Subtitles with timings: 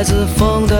[0.00, 0.79] 来自风的。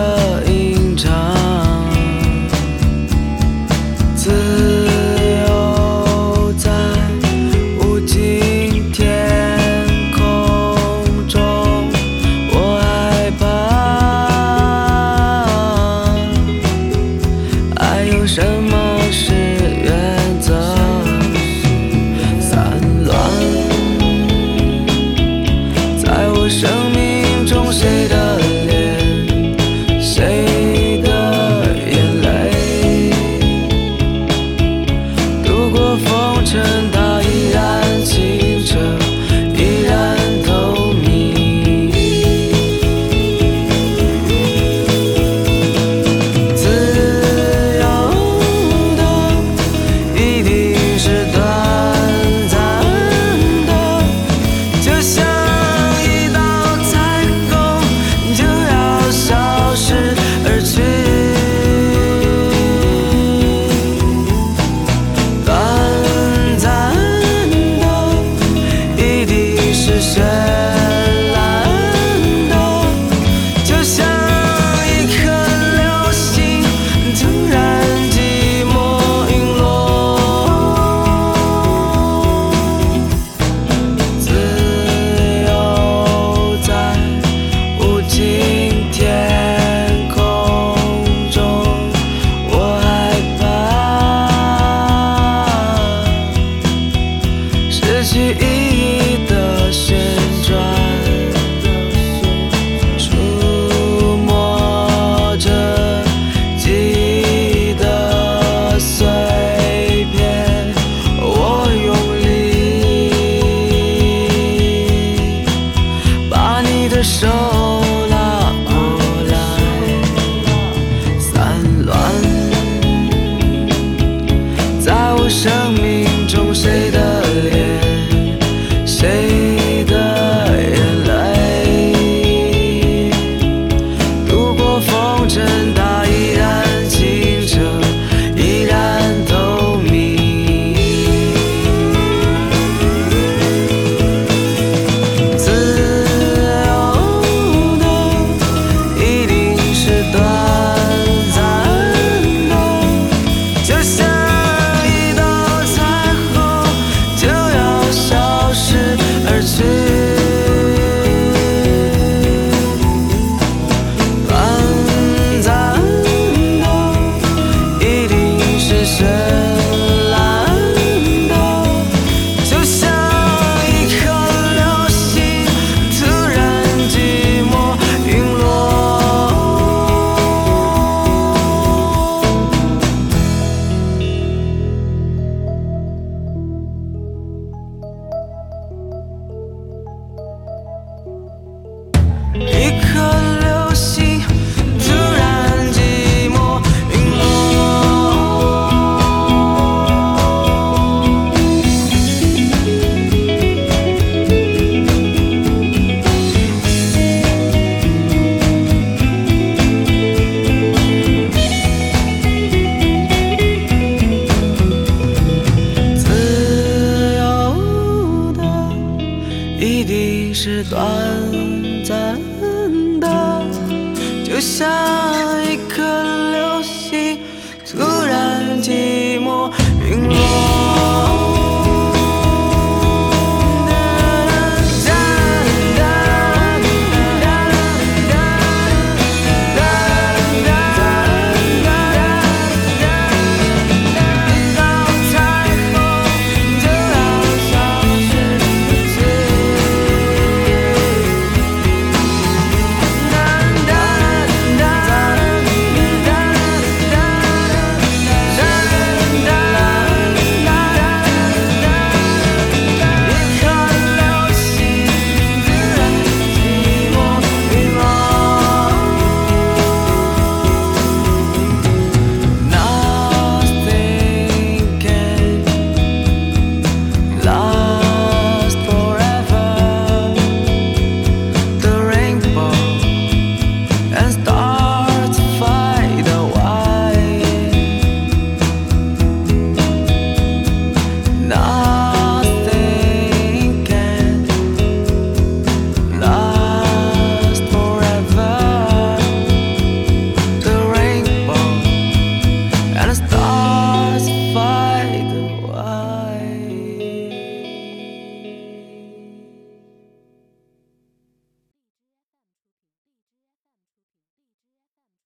[220.33, 220.81] 是短
[221.85, 222.19] 暂
[223.01, 223.43] 的
[224.25, 224.69] 就像
[225.45, 226.60] 一颗流